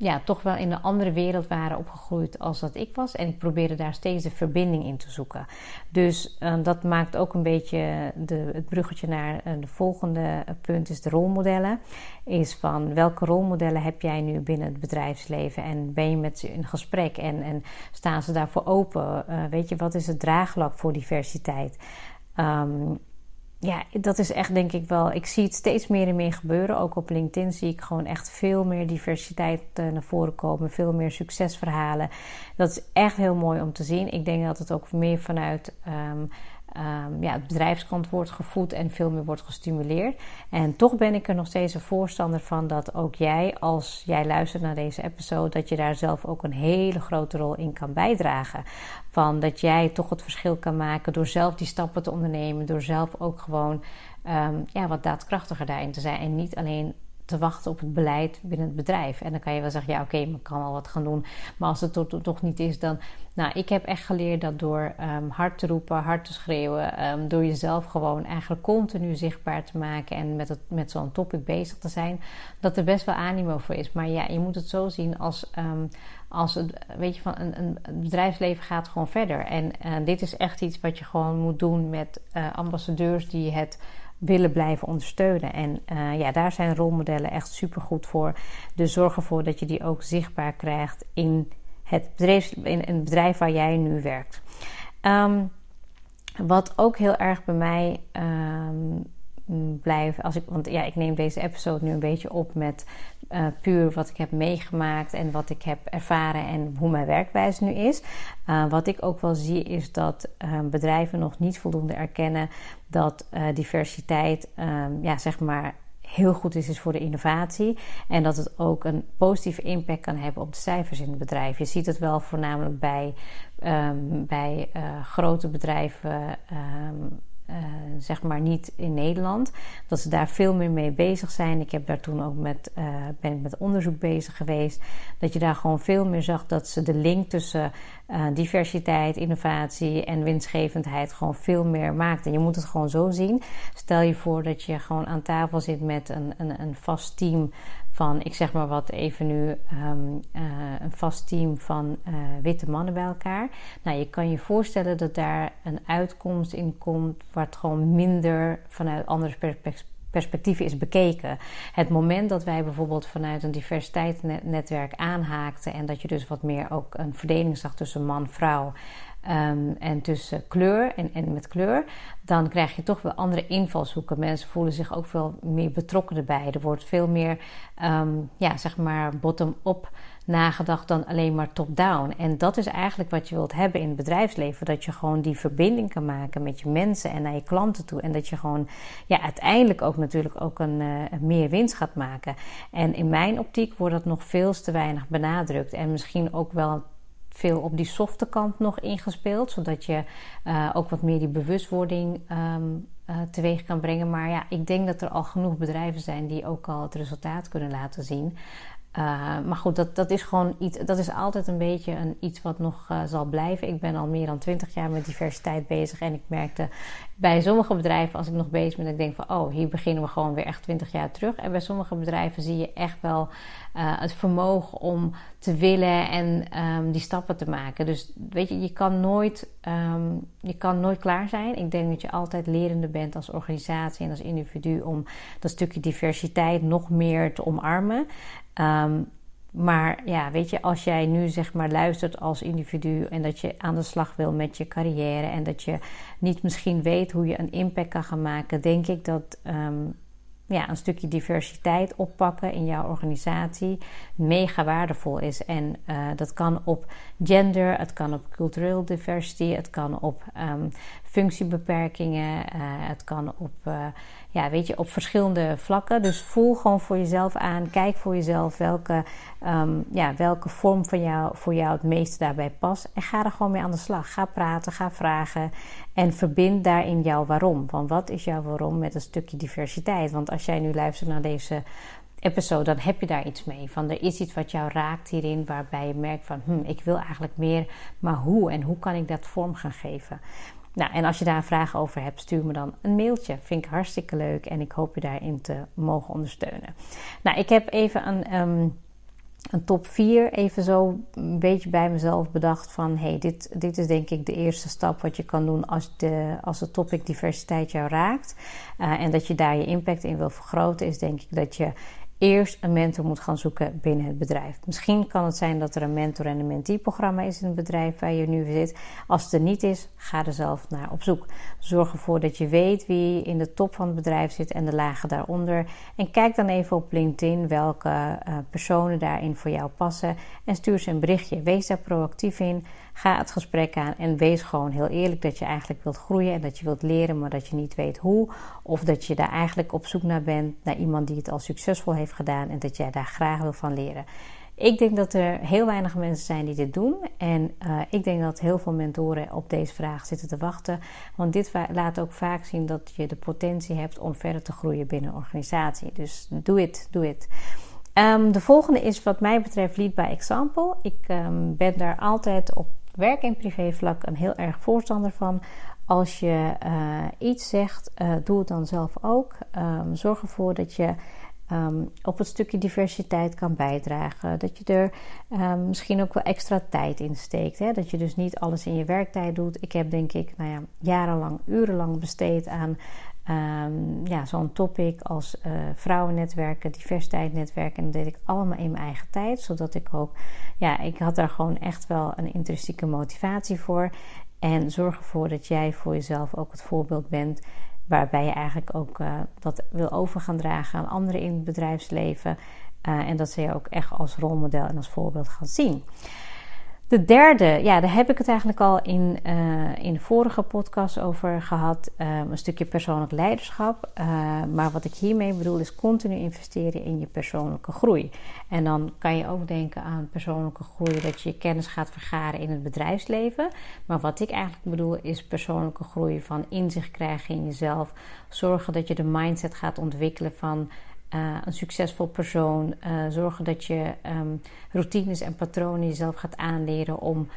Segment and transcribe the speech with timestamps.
[0.01, 3.15] ja, toch wel in een andere wereld waren opgegroeid als dat ik was.
[3.15, 5.47] En ik probeerde daar steeds de verbinding in te zoeken.
[5.89, 10.89] Dus uh, dat maakt ook een beetje de, het bruggetje naar uh, de volgende punt,
[10.89, 11.81] is de rolmodellen.
[12.25, 15.63] Is van welke rolmodellen heb jij nu binnen het bedrijfsleven?
[15.63, 17.63] En ben je met ze in gesprek en, en
[17.93, 19.25] staan ze daarvoor open?
[19.29, 21.79] Uh, weet je, wat is het draagvlak voor diversiteit?
[22.37, 22.99] Um,
[23.61, 25.13] ja, dat is echt denk ik wel.
[25.13, 26.79] Ik zie het steeds meer en meer gebeuren.
[26.79, 30.71] Ook op LinkedIn zie ik gewoon echt veel meer diversiteit uh, naar voren komen.
[30.71, 32.09] Veel meer succesverhalen.
[32.57, 34.13] Dat is echt heel mooi om te zien.
[34.13, 36.31] Ik denk dat het ook meer vanuit um,
[36.77, 40.21] um, ja, het bedrijfskant wordt gevoed en veel meer wordt gestimuleerd.
[40.51, 44.27] En toch ben ik er nog steeds een voorstander van dat ook jij, als jij
[44.27, 47.93] luistert naar deze episode, dat je daar zelf ook een hele grote rol in kan
[47.93, 48.63] bijdragen.
[49.11, 52.83] Van dat jij toch het verschil kan maken door zelf die stappen te ondernemen, door
[52.83, 53.83] zelf ook gewoon
[54.27, 56.21] um, ja, wat daadkrachtiger daarin te zijn.
[56.21, 56.95] En niet alleen
[57.29, 59.21] te wachten op het beleid binnen het bedrijf.
[59.21, 61.25] En dan kan je wel zeggen, ja oké, okay, ik kan wel wat gaan doen.
[61.57, 62.99] Maar als het toch, toch niet is, dan...
[63.35, 67.05] Nou, ik heb echt geleerd dat door um, hard te roepen, hard te schreeuwen...
[67.05, 70.17] Um, door jezelf gewoon eigenlijk continu zichtbaar te maken...
[70.17, 72.21] en met, het, met zo'n topic bezig te zijn...
[72.61, 73.93] dat er best wel animo voor is.
[73.93, 75.51] Maar ja, je moet het zo zien als...
[75.59, 75.89] Um,
[76.29, 79.45] als het, weet je, van een, een bedrijfsleven gaat gewoon verder.
[79.45, 83.51] En uh, dit is echt iets wat je gewoon moet doen met uh, ambassadeurs die
[83.51, 83.79] het
[84.19, 85.53] willen blijven ondersteunen.
[85.53, 88.33] En uh, ja, daar zijn rolmodellen echt super goed voor.
[88.75, 93.39] Dus zorg ervoor dat je die ook zichtbaar krijgt in het bedrijf, in een bedrijf
[93.39, 94.43] waar jij nu werkt.
[95.03, 95.51] Um,
[96.37, 99.05] wat ook heel erg bij mij um,
[99.83, 102.87] blijft, als ik, want ja, ik neem deze episode nu een beetje op met
[103.31, 107.65] uh, puur wat ik heb meegemaakt en wat ik heb ervaren en hoe mijn werkwijze
[107.65, 108.03] nu is.
[108.47, 112.49] Uh, wat ik ook wel zie is dat uh, bedrijven nog niet voldoende erkennen
[112.87, 117.79] dat diversiteit, um, ja, zeg maar, heel goed is, voor de innovatie.
[118.09, 121.59] En dat het ook een positieve impact kan hebben op de cijfers in het bedrijf.
[121.59, 123.15] Je ziet het wel voornamelijk bij,
[123.65, 124.71] um, bij
[125.03, 126.39] grote bedrijven.
[126.89, 127.21] Um,
[127.99, 129.53] zeg maar niet in Nederland.
[129.87, 131.61] Dat ze daar veel meer mee bezig zijn.
[131.61, 132.71] Ik heb daar toen ook met,
[133.21, 134.83] ben met onderzoek bezig geweest.
[135.19, 137.73] Dat je daar gewoon veel meer zag dat ze de link tussen
[138.35, 142.33] diversiteit, innovatie en winstgevendheid gewoon veel meer maakten.
[142.33, 143.43] Je moet het gewoon zo zien.
[143.75, 147.51] Stel je voor dat je gewoon aan tafel zit met een, een, een vast team
[147.99, 149.99] van, ik zeg maar wat even nu, ehm,
[150.33, 150.43] eh,
[150.81, 153.49] een vast team van uh, witte mannen bij elkaar.
[153.83, 159.07] Nou, je kan je voorstellen dat daar een uitkomst in komt het gewoon minder vanuit
[159.07, 159.57] andere
[160.11, 161.39] perspectieven is bekeken.
[161.73, 166.71] Het moment dat wij bijvoorbeeld vanuit een diversiteitsnetwerk aanhaakten en dat je dus wat meer
[166.71, 168.73] ook een verdeling zag tussen man-vrouw.
[169.31, 171.85] Um, en tussen kleur en, en met kleur,
[172.23, 174.19] dan krijg je toch wel andere invalshoeken.
[174.19, 176.51] Mensen voelen zich ook veel meer betrokken erbij.
[176.51, 177.39] Er wordt veel meer,
[177.83, 179.91] um, ja, zeg maar, bottom-up
[180.25, 182.15] nagedacht dan alleen maar top-down.
[182.19, 184.67] En dat is eigenlijk wat je wilt hebben in het bedrijfsleven.
[184.67, 188.01] Dat je gewoon die verbinding kan maken met je mensen en naar je klanten toe.
[188.01, 188.69] En dat je gewoon
[189.07, 192.35] ja, uiteindelijk ook natuurlijk ook een, uh, meer winst gaat maken.
[192.71, 195.73] En in mijn optiek wordt dat nog veel te weinig benadrukt.
[195.73, 196.83] En misschien ook wel
[197.39, 199.51] veel op die softe kant nog ingespeeld.
[199.51, 200.05] Zodat je
[200.45, 204.11] uh, ook wat meer die bewustwording um, uh, teweeg kan brengen.
[204.11, 207.49] Maar ja, ik denk dat er al genoeg bedrijven zijn die ook al het resultaat
[207.49, 208.37] kunnen laten zien.
[208.97, 209.05] Uh,
[209.47, 210.79] maar goed, dat, dat is gewoon iets.
[210.79, 213.69] Dat is altijd een beetje een, iets wat nog uh, zal blijven.
[213.69, 216.01] Ik ben al meer dan twintig jaar met diversiteit bezig.
[216.01, 216.69] En ik merkte
[217.15, 220.03] bij sommige bedrijven, als ik nog bezig ben, dat ik denk van oh, hier beginnen
[220.03, 221.37] we gewoon weer echt twintig jaar terug.
[221.37, 223.29] En bij sommige bedrijven zie je echt wel
[223.77, 227.87] uh, het vermogen om te willen en um, die stappen te maken.
[227.87, 231.57] Dus weet je, je kan nooit, um, je kan nooit klaar zijn.
[231.57, 235.05] Ik denk dat je altijd lerende bent als organisatie en als individu om
[235.39, 238.07] dat stukje diversiteit nog meer te omarmen.
[238.61, 239.09] Um,
[239.51, 243.55] maar ja, weet je, als jij nu zeg maar luistert als individu en dat je
[243.59, 245.79] aan de slag wil met je carrière en dat je
[246.19, 249.95] niet misschien weet hoe je een impact kan gaan maken, denk ik dat um,
[250.47, 253.79] ja, een stukje diversiteit oppakken in jouw organisatie
[254.15, 255.45] mega waardevol is.
[255.45, 256.93] En uh, dat kan op
[257.25, 260.71] gender, het kan op cultureel diversity, het kan op um,
[261.11, 263.87] functiebeperkingen, uh, het kan op uh,
[264.31, 266.03] ja, weet je, op verschillende vlakken.
[266.03, 267.71] Dus voel gewoon voor jezelf aan.
[267.71, 269.05] Kijk voor jezelf welke,
[269.47, 272.91] um, ja, welke vorm van jou, voor jou het meeste daarbij past.
[272.95, 274.13] En ga er gewoon mee aan de slag.
[274.13, 275.53] Ga praten, ga vragen.
[275.93, 277.67] En verbind daarin jouw waarom.
[277.71, 280.11] Want wat is jouw waarom met een stukje diversiteit?
[280.11, 281.63] Want als jij nu luistert naar deze
[282.21, 283.71] episode, dan heb je daar iets mee.
[283.71, 286.97] Van er is iets wat jou raakt hierin, waarbij je merkt van, hm, ik wil
[286.97, 287.67] eigenlijk meer,
[287.99, 290.21] maar hoe en hoe kan ik dat vorm gaan geven?
[290.79, 293.39] Nou, en als je daar vraag over hebt, stuur me dan een mailtje.
[293.43, 296.75] Vind ik hartstikke leuk en ik hoop je daarin te mogen ondersteunen.
[297.23, 298.79] Nou, ik heb even een, um,
[299.51, 302.97] een top 4 even zo een beetje bij mezelf bedacht van...
[302.97, 306.37] hey, dit, dit is denk ik de eerste stap wat je kan doen als de,
[306.41, 308.35] als de topic diversiteit jou raakt.
[308.79, 311.73] Uh, en dat je daar je impact in wil vergroten, is denk ik dat je
[312.19, 314.59] eerst een mentor moet gaan zoeken binnen het bedrijf.
[314.67, 317.99] Misschien kan het zijn dat er een mentor- en een mentee-programma is in het bedrijf
[317.99, 318.77] waar je nu zit.
[319.07, 321.27] Als het er niet is, ga er zelf naar op zoek.
[321.59, 324.75] Zorg ervoor dat je weet wie in de top van het bedrijf zit en de
[324.75, 325.67] lagen daaronder.
[325.97, 330.17] En kijk dan even op LinkedIn welke uh, personen daarin voor jou passen.
[330.45, 331.43] En stuur ze een berichtje.
[331.43, 332.65] Wees daar proactief in.
[332.99, 336.41] Ga het gesprek aan en wees gewoon heel eerlijk dat je eigenlijk wilt groeien en
[336.41, 338.29] dat je wilt leren, maar dat je niet weet hoe.
[338.63, 341.95] Of dat je daar eigenlijk op zoek naar bent, naar iemand die het al succesvol
[341.95, 344.05] heeft gedaan en dat jij daar graag wil van leren.
[344.55, 346.97] Ik denk dat er heel weinig mensen zijn die dit doen.
[347.17, 350.81] En uh, ik denk dat heel veel mentoren op deze vraag zitten te wachten.
[351.15, 354.87] Want dit laat ook vaak zien dat je de potentie hebt om verder te groeien
[354.87, 355.93] binnen een organisatie.
[355.93, 357.29] Dus doe het, doe het.
[357.95, 360.77] Um, de volgende is wat mij betreft lead by example.
[360.83, 365.43] Ik um, ben daar altijd op werk- en privévlak een heel erg voorstander van.
[365.85, 369.37] Als je uh, iets zegt, uh, doe het dan zelf ook.
[369.59, 370.95] Um, zorg ervoor dat je
[371.53, 374.39] um, op het stukje diversiteit kan bijdragen.
[374.39, 374.93] Dat je er
[375.41, 377.59] um, misschien ook wel extra tijd in steekt.
[377.59, 377.73] Hè?
[377.73, 379.63] Dat je dus niet alles in je werktijd doet.
[379.63, 382.77] Ik heb denk ik nou ja, jarenlang, urenlang besteed aan
[383.31, 387.77] Um, ja, zo'n topic als uh, vrouwennetwerken, diversiteitsnetwerken.
[387.77, 389.41] En dat deed ik allemaal in mijn eigen tijd.
[389.41, 390.13] Zodat ik ook,
[390.57, 393.91] ja, ik had daar gewoon echt wel een intrinsieke motivatie voor.
[394.39, 397.47] En zorg ervoor dat jij voor jezelf ook het voorbeeld bent.
[397.87, 402.39] Waarbij je eigenlijk ook uh, dat wil over gaan dragen aan anderen in het bedrijfsleven.
[402.89, 405.83] Uh, en dat ze je ook echt als rolmodel en als voorbeeld gaan zien.
[406.89, 410.99] De derde, ja, daar heb ik het eigenlijk al in, uh, in de vorige podcast
[411.01, 411.91] over gehad.
[411.99, 413.89] Um, een stukje persoonlijk leiderschap.
[414.01, 414.07] Uh,
[414.45, 418.11] maar wat ik hiermee bedoel is continu investeren in je persoonlijke groei.
[418.49, 422.41] En dan kan je ook denken aan persoonlijke groei, dat je je kennis gaat vergaren
[422.41, 423.49] in het bedrijfsleven.
[423.87, 427.93] Maar wat ik eigenlijk bedoel is persoonlijke groei van inzicht krijgen in jezelf.
[428.29, 430.71] Zorgen dat je de mindset gaat ontwikkelen van
[431.15, 432.75] uh, een succesvol persoon.
[432.87, 437.29] Uh, zorgen dat je um, routines en patronen jezelf gaat aanleren om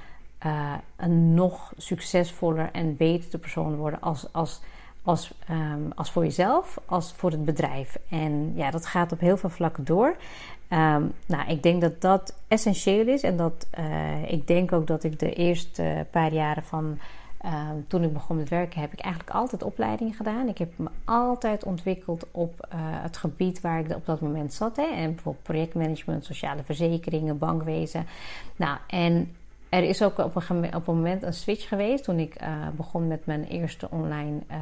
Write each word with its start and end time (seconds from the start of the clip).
uh, 0.45 0.73
een 0.95 1.33
nog 1.33 1.73
succesvoller 1.77 2.69
en 2.71 2.97
betere 2.97 3.37
persoon 3.37 3.71
te 3.71 3.77
worden 3.77 4.01
als, 4.01 4.33
als, 4.33 4.61
als, 5.03 5.33
um, 5.49 5.91
als 5.95 6.11
voor 6.11 6.23
jezelf, 6.23 6.79
als 6.85 7.13
voor 7.13 7.31
het 7.31 7.45
bedrijf. 7.45 7.97
En 8.09 8.53
ja, 8.55 8.71
dat 8.71 8.85
gaat 8.85 9.11
op 9.11 9.19
heel 9.19 9.37
veel 9.37 9.49
vlakken 9.49 9.83
door. 9.83 10.15
Um, 10.69 11.13
nou, 11.25 11.47
ik 11.47 11.63
denk 11.63 11.81
dat 11.81 12.01
dat 12.01 12.35
essentieel 12.47 13.07
is 13.07 13.23
en 13.23 13.37
dat 13.37 13.67
ik 14.27 14.47
denk 14.47 14.71
ook 14.71 14.87
dat 14.87 15.03
ik 15.03 15.19
de 15.19 15.33
eerste 15.33 16.05
paar 16.11 16.33
jaren 16.33 16.63
van 16.63 16.99
Ehm, 17.41 17.75
toen 17.87 18.03
ik 18.03 18.13
begon 18.13 18.37
met 18.37 18.49
werken 18.49 18.81
heb 18.81 18.93
ik 18.93 18.99
eigenlijk 18.99 19.35
altijd 19.35 19.63
opleidingen 19.63 20.13
gedaan. 20.13 20.47
Ik 20.47 20.57
heb 20.57 20.77
me 20.77 20.89
altijd 21.05 21.63
ontwikkeld 21.63 22.27
op 22.31 22.67
uh, 22.73 22.79
het 22.79 23.17
gebied 23.17 23.61
waar 23.61 23.79
ik 23.79 23.95
op 23.95 24.05
dat 24.05 24.21
moment 24.21 24.53
zat. 24.53 24.75
Hè. 24.75 24.83
En 24.83 25.13
bijvoorbeeld 25.13 25.43
projectmanagement, 25.43 26.25
sociale 26.25 26.63
verzekeringen, 26.63 27.37
bankwezen. 27.37 28.05
Nou, 28.55 28.77
en 28.87 29.35
er 29.69 29.83
is 29.83 30.03
ook 30.03 30.17
op 30.17 30.35
een, 30.35 30.75
op 30.75 30.87
een 30.87 30.95
moment 30.95 31.23
een 31.23 31.33
switch 31.33 31.67
geweest 31.67 32.03
toen 32.03 32.19
ik 32.19 32.41
uh, 32.41 32.47
begon 32.75 33.07
met 33.07 33.25
mijn 33.25 33.43
eerste 33.43 33.87
online, 33.91 34.39
uh, 34.51 34.57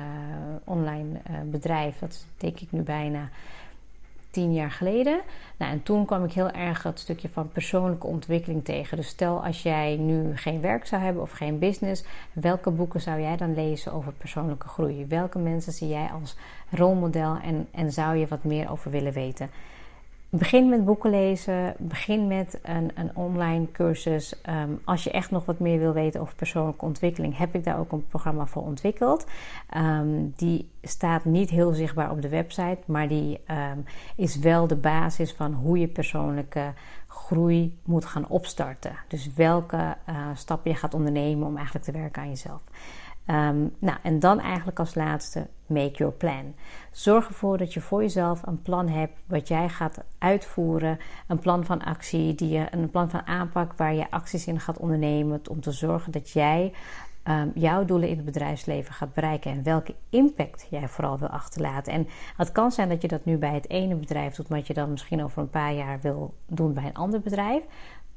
online 0.63 1.19
bedrijf. 1.45 1.99
Dat 1.99 2.25
denk 2.37 2.59
ik 2.59 2.71
nu 2.71 2.81
bijna 2.81 3.29
tien 4.31 4.53
jaar 4.53 4.71
geleden. 4.71 5.21
Nou, 5.57 5.71
en 5.71 5.83
toen 5.83 6.05
kwam 6.05 6.23
ik 6.23 6.31
heel 6.31 6.49
erg 6.51 6.83
het 6.83 6.99
stukje 6.99 7.29
van 7.29 7.49
persoonlijke 7.51 8.07
ontwikkeling 8.07 8.63
tegen. 8.63 8.97
Dus 8.97 9.07
stel 9.07 9.45
als 9.45 9.63
jij 9.63 9.95
nu 9.95 10.37
geen 10.37 10.61
werk 10.61 10.85
zou 10.85 11.01
hebben 11.01 11.21
of 11.21 11.31
geen 11.31 11.59
business, 11.59 12.03
welke 12.33 12.71
boeken 12.71 13.01
zou 13.01 13.21
jij 13.21 13.37
dan 13.37 13.53
lezen 13.53 13.93
over 13.93 14.13
persoonlijke 14.13 14.67
groei? 14.67 15.05
Welke 15.05 15.39
mensen 15.39 15.73
zie 15.73 15.87
jij 15.87 16.09
als 16.21 16.35
rolmodel 16.69 17.37
en, 17.43 17.67
en 17.71 17.91
zou 17.91 18.15
je 18.17 18.27
wat 18.27 18.43
meer 18.43 18.71
over 18.71 18.91
willen 18.91 19.13
weten? 19.13 19.49
Begin 20.31 20.69
met 20.69 20.85
boeken 20.85 21.09
lezen. 21.09 21.75
Begin 21.77 22.27
met 22.27 22.59
een, 22.63 22.91
een 22.95 23.15
online 23.15 23.71
cursus. 23.71 24.35
Um, 24.49 24.81
als 24.83 25.03
je 25.03 25.11
echt 25.11 25.31
nog 25.31 25.45
wat 25.45 25.59
meer 25.59 25.79
wil 25.79 25.93
weten 25.93 26.21
over 26.21 26.35
persoonlijke 26.35 26.85
ontwikkeling, 26.85 27.37
heb 27.37 27.55
ik 27.55 27.63
daar 27.63 27.79
ook 27.79 27.91
een 27.91 28.07
programma 28.07 28.45
voor 28.45 28.63
ontwikkeld. 28.63 29.25
Um, 29.77 30.33
die 30.35 30.69
staat 30.81 31.25
niet 31.25 31.49
heel 31.49 31.73
zichtbaar 31.73 32.11
op 32.11 32.21
de 32.21 32.29
website, 32.29 32.79
maar 32.85 33.07
die 33.07 33.39
um, 33.73 33.85
is 34.15 34.39
wel 34.39 34.67
de 34.67 34.75
basis 34.75 35.33
van 35.33 35.53
hoe 35.53 35.79
je 35.79 35.87
persoonlijke 35.87 36.73
groei 37.07 37.77
moet 37.83 38.05
gaan 38.05 38.27
opstarten. 38.27 38.95
Dus 39.07 39.33
welke 39.33 39.95
uh, 40.09 40.27
stappen 40.33 40.71
je 40.71 40.77
gaat 40.77 40.93
ondernemen 40.93 41.47
om 41.47 41.55
eigenlijk 41.55 41.85
te 41.85 41.91
werken 41.91 42.21
aan 42.21 42.29
jezelf. 42.29 42.61
Um, 43.31 43.75
nou, 43.79 43.97
en 44.03 44.19
dan 44.19 44.39
eigenlijk 44.39 44.79
als 44.79 44.95
laatste, 44.95 45.47
make 45.65 45.91
your 45.91 46.13
plan. 46.13 46.53
Zorg 46.91 47.27
ervoor 47.27 47.57
dat 47.57 47.73
je 47.73 47.81
voor 47.81 48.01
jezelf 48.01 48.41
een 48.45 48.61
plan 48.61 48.87
hebt 48.87 49.19
wat 49.25 49.47
jij 49.47 49.69
gaat 49.69 50.03
uitvoeren. 50.17 50.99
Een 51.27 51.39
plan 51.39 51.65
van 51.65 51.83
actie, 51.83 52.35
die 52.35 52.49
je, 52.49 52.67
een 52.71 52.89
plan 52.89 53.09
van 53.09 53.27
aanpak 53.27 53.73
waar 53.73 53.93
je 53.93 54.11
acties 54.11 54.47
in 54.47 54.59
gaat 54.59 54.77
ondernemen. 54.77 55.41
Om 55.49 55.61
te 55.61 55.71
zorgen 55.71 56.11
dat 56.11 56.29
jij 56.29 56.73
um, 57.23 57.51
jouw 57.55 57.85
doelen 57.85 58.09
in 58.09 58.15
het 58.15 58.25
bedrijfsleven 58.25 58.93
gaat 58.93 59.13
bereiken. 59.13 59.51
En 59.51 59.63
welke 59.63 59.95
impact 60.09 60.67
jij 60.69 60.87
vooral 60.87 61.19
wil 61.19 61.27
achterlaten. 61.27 61.93
En 61.93 62.07
het 62.37 62.51
kan 62.51 62.71
zijn 62.71 62.89
dat 62.89 63.01
je 63.01 63.07
dat 63.07 63.25
nu 63.25 63.37
bij 63.37 63.53
het 63.53 63.69
ene 63.69 63.95
bedrijf 63.95 64.35
doet, 64.35 64.49
maar 64.49 64.61
je 64.63 64.73
dan 64.73 64.91
misschien 64.91 65.23
over 65.23 65.41
een 65.41 65.49
paar 65.49 65.73
jaar 65.73 65.99
wil 66.01 66.33
doen 66.47 66.73
bij 66.73 66.85
een 66.85 66.93
ander 66.93 67.21
bedrijf. 67.21 67.63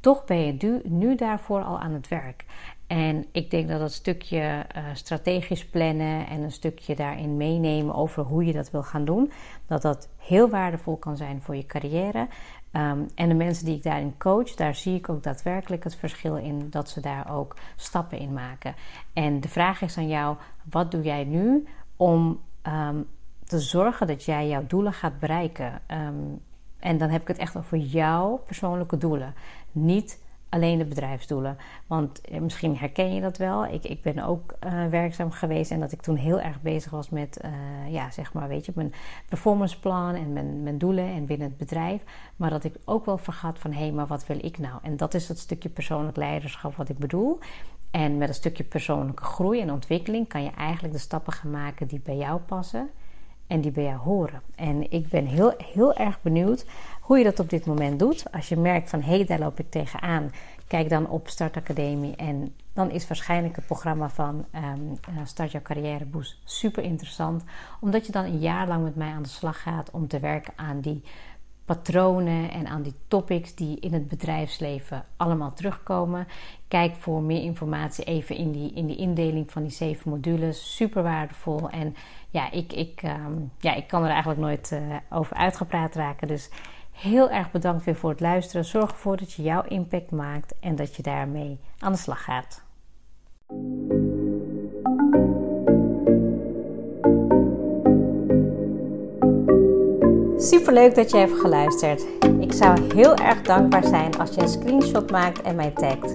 Toch 0.00 0.24
ben 0.24 0.38
je 0.38 0.80
nu 0.84 1.14
daarvoor 1.14 1.62
al 1.62 1.78
aan 1.78 1.92
het 1.92 2.08
werk. 2.08 2.44
En 2.92 3.26
ik 3.30 3.50
denk 3.50 3.68
dat 3.68 3.80
dat 3.80 3.92
stukje 3.92 4.66
uh, 4.76 4.84
strategisch 4.92 5.66
plannen 5.66 6.26
en 6.26 6.42
een 6.42 6.52
stukje 6.52 6.94
daarin 6.94 7.36
meenemen 7.36 7.94
over 7.94 8.22
hoe 8.22 8.44
je 8.44 8.52
dat 8.52 8.70
wil 8.70 8.82
gaan 8.82 9.04
doen, 9.04 9.32
dat 9.66 9.82
dat 9.82 10.08
heel 10.18 10.48
waardevol 10.48 10.96
kan 10.96 11.16
zijn 11.16 11.42
voor 11.42 11.56
je 11.56 11.66
carrière. 11.66 12.28
Um, 12.72 13.06
en 13.14 13.28
de 13.28 13.34
mensen 13.34 13.64
die 13.64 13.76
ik 13.76 13.82
daarin 13.82 14.14
coach, 14.18 14.54
daar 14.54 14.74
zie 14.74 14.94
ik 14.94 15.08
ook 15.08 15.22
daadwerkelijk 15.22 15.84
het 15.84 15.96
verschil 15.96 16.36
in 16.36 16.70
dat 16.70 16.88
ze 16.88 17.00
daar 17.00 17.34
ook 17.34 17.56
stappen 17.76 18.18
in 18.18 18.32
maken. 18.32 18.74
En 19.12 19.40
de 19.40 19.48
vraag 19.48 19.82
is 19.82 19.98
aan 19.98 20.08
jou: 20.08 20.36
wat 20.70 20.90
doe 20.90 21.02
jij 21.02 21.24
nu 21.24 21.66
om 21.96 22.40
um, 22.62 23.08
te 23.44 23.60
zorgen 23.60 24.06
dat 24.06 24.24
jij 24.24 24.48
jouw 24.48 24.66
doelen 24.66 24.92
gaat 24.92 25.18
bereiken? 25.18 25.80
Um, 25.88 26.40
en 26.78 26.98
dan 26.98 27.08
heb 27.08 27.20
ik 27.20 27.28
het 27.28 27.38
echt 27.38 27.56
over 27.56 27.78
jouw 27.78 28.42
persoonlijke 28.46 28.96
doelen. 28.96 29.34
Niet 29.72 30.21
alleen 30.52 30.78
de 30.78 30.84
bedrijfsdoelen. 30.84 31.56
Want 31.86 32.20
eh, 32.20 32.40
misschien 32.40 32.76
herken 32.76 33.14
je 33.14 33.20
dat 33.20 33.36
wel. 33.36 33.66
Ik, 33.66 33.84
ik 33.84 34.02
ben 34.02 34.24
ook 34.24 34.54
uh, 34.64 34.86
werkzaam 34.86 35.30
geweest 35.30 35.70
en 35.70 35.80
dat 35.80 35.92
ik 35.92 36.02
toen 36.02 36.16
heel 36.16 36.40
erg 36.40 36.60
bezig 36.60 36.90
was 36.90 37.10
met, 37.10 37.40
uh, 37.44 37.92
ja, 37.92 38.10
zeg 38.10 38.32
maar, 38.32 38.48
weet 38.48 38.66
je, 38.66 38.72
mijn 38.74 38.92
performanceplan 39.28 40.14
en 40.14 40.32
mijn, 40.32 40.62
mijn 40.62 40.78
doelen 40.78 41.06
en 41.06 41.26
binnen 41.26 41.48
het 41.48 41.56
bedrijf. 41.56 42.02
Maar 42.36 42.50
dat 42.50 42.64
ik 42.64 42.74
ook 42.84 43.04
wel 43.04 43.18
vergat 43.18 43.58
van, 43.58 43.72
hé, 43.72 43.78
hey, 43.78 43.92
maar 43.92 44.06
wat 44.06 44.26
wil 44.26 44.38
ik 44.40 44.58
nou? 44.58 44.78
En 44.82 44.96
dat 44.96 45.14
is 45.14 45.26
dat 45.26 45.38
stukje 45.38 45.68
persoonlijk 45.68 46.16
leiderschap 46.16 46.76
wat 46.76 46.88
ik 46.88 46.98
bedoel. 46.98 47.38
En 47.90 48.16
met 48.16 48.28
een 48.28 48.34
stukje 48.34 48.64
persoonlijke 48.64 49.24
groei 49.24 49.60
en 49.60 49.72
ontwikkeling 49.72 50.28
kan 50.28 50.42
je 50.42 50.50
eigenlijk 50.50 50.94
de 50.94 51.00
stappen 51.00 51.32
gaan 51.32 51.50
maken 51.50 51.86
die 51.86 52.00
bij 52.00 52.16
jou 52.16 52.40
passen 52.40 52.90
en 53.46 53.60
die 53.60 53.70
bij 53.70 53.84
jou 53.84 53.98
horen. 53.98 54.42
En 54.54 54.90
ik 54.90 55.08
ben 55.08 55.26
heel, 55.26 55.54
heel 55.72 55.94
erg 55.94 56.22
benieuwd 56.22 56.66
hoe 57.00 57.18
je 57.18 57.24
dat 57.24 57.40
op 57.40 57.50
dit 57.50 57.66
moment 57.66 57.98
doet. 57.98 58.32
Als 58.32 58.48
je 58.48 58.56
merkt 58.56 58.90
van 58.90 59.00
hé, 59.00 59.16
hey, 59.16 59.24
daar 59.24 59.38
loop 59.38 59.58
ik 59.58 59.70
tegenaan, 59.70 60.30
kijk 60.66 60.88
dan 60.88 61.08
op 61.08 61.28
Start 61.28 61.56
Academie. 61.56 62.16
En 62.16 62.54
dan 62.72 62.90
is 62.90 63.08
waarschijnlijk 63.08 63.56
het 63.56 63.66
programma 63.66 64.08
van 64.08 64.44
um, 64.54 64.98
Start 65.24 65.50
Jouw 65.50 65.62
Carrière 65.62 66.04
Boost 66.04 66.38
super 66.44 66.82
interessant. 66.82 67.44
Omdat 67.80 68.06
je 68.06 68.12
dan 68.12 68.24
een 68.24 68.38
jaar 68.38 68.68
lang 68.68 68.82
met 68.84 68.96
mij 68.96 69.10
aan 69.10 69.22
de 69.22 69.28
slag 69.28 69.62
gaat 69.62 69.90
om 69.90 70.08
te 70.08 70.20
werken 70.20 70.52
aan 70.56 70.80
die 70.80 71.02
patronen 71.64 72.50
en 72.50 72.66
aan 72.66 72.82
die 72.82 72.94
topics 73.08 73.54
die 73.54 73.80
in 73.80 73.92
het 73.92 74.08
bedrijfsleven 74.08 75.04
allemaal 75.16 75.52
terugkomen. 75.52 76.26
Kijk 76.72 76.94
voor 76.98 77.22
meer 77.22 77.42
informatie 77.42 78.04
even 78.04 78.36
in 78.36 78.52
die, 78.52 78.72
in 78.74 78.86
die 78.86 78.96
indeling 78.96 79.52
van 79.52 79.62
die 79.62 79.70
zeven 79.70 80.10
modules. 80.10 80.76
Super 80.76 81.02
waardevol. 81.02 81.70
En 81.70 81.96
ja, 82.30 82.50
ik, 82.50 82.72
ik, 82.72 83.02
um, 83.02 83.52
ja, 83.58 83.74
ik 83.74 83.86
kan 83.86 84.02
er 84.02 84.10
eigenlijk 84.10 84.40
nooit 84.40 84.70
uh, 84.72 84.80
over 85.10 85.36
uitgepraat 85.36 85.94
raken. 85.94 86.28
Dus 86.28 86.50
heel 86.92 87.30
erg 87.30 87.50
bedankt 87.50 87.84
weer 87.84 87.96
voor 87.96 88.10
het 88.10 88.20
luisteren. 88.20 88.64
Zorg 88.64 88.90
ervoor 88.90 89.16
dat 89.16 89.32
je 89.32 89.42
jouw 89.42 89.62
impact 89.62 90.10
maakt 90.10 90.54
en 90.60 90.76
dat 90.76 90.96
je 90.96 91.02
daarmee 91.02 91.58
aan 91.78 91.92
de 91.92 91.98
slag 91.98 92.24
gaat. 92.24 92.64
Super 100.36 100.72
leuk 100.72 100.94
dat 100.94 101.10
je 101.10 101.16
hebt 101.16 101.40
geluisterd. 101.40 102.06
Ik 102.40 102.52
zou 102.52 102.94
heel 102.94 103.14
erg 103.14 103.42
dankbaar 103.42 103.84
zijn 103.84 104.18
als 104.18 104.34
je 104.34 104.40
een 104.40 104.48
screenshot 104.48 105.10
maakt 105.10 105.42
en 105.42 105.56
mij 105.56 105.70
tagt. 105.70 106.14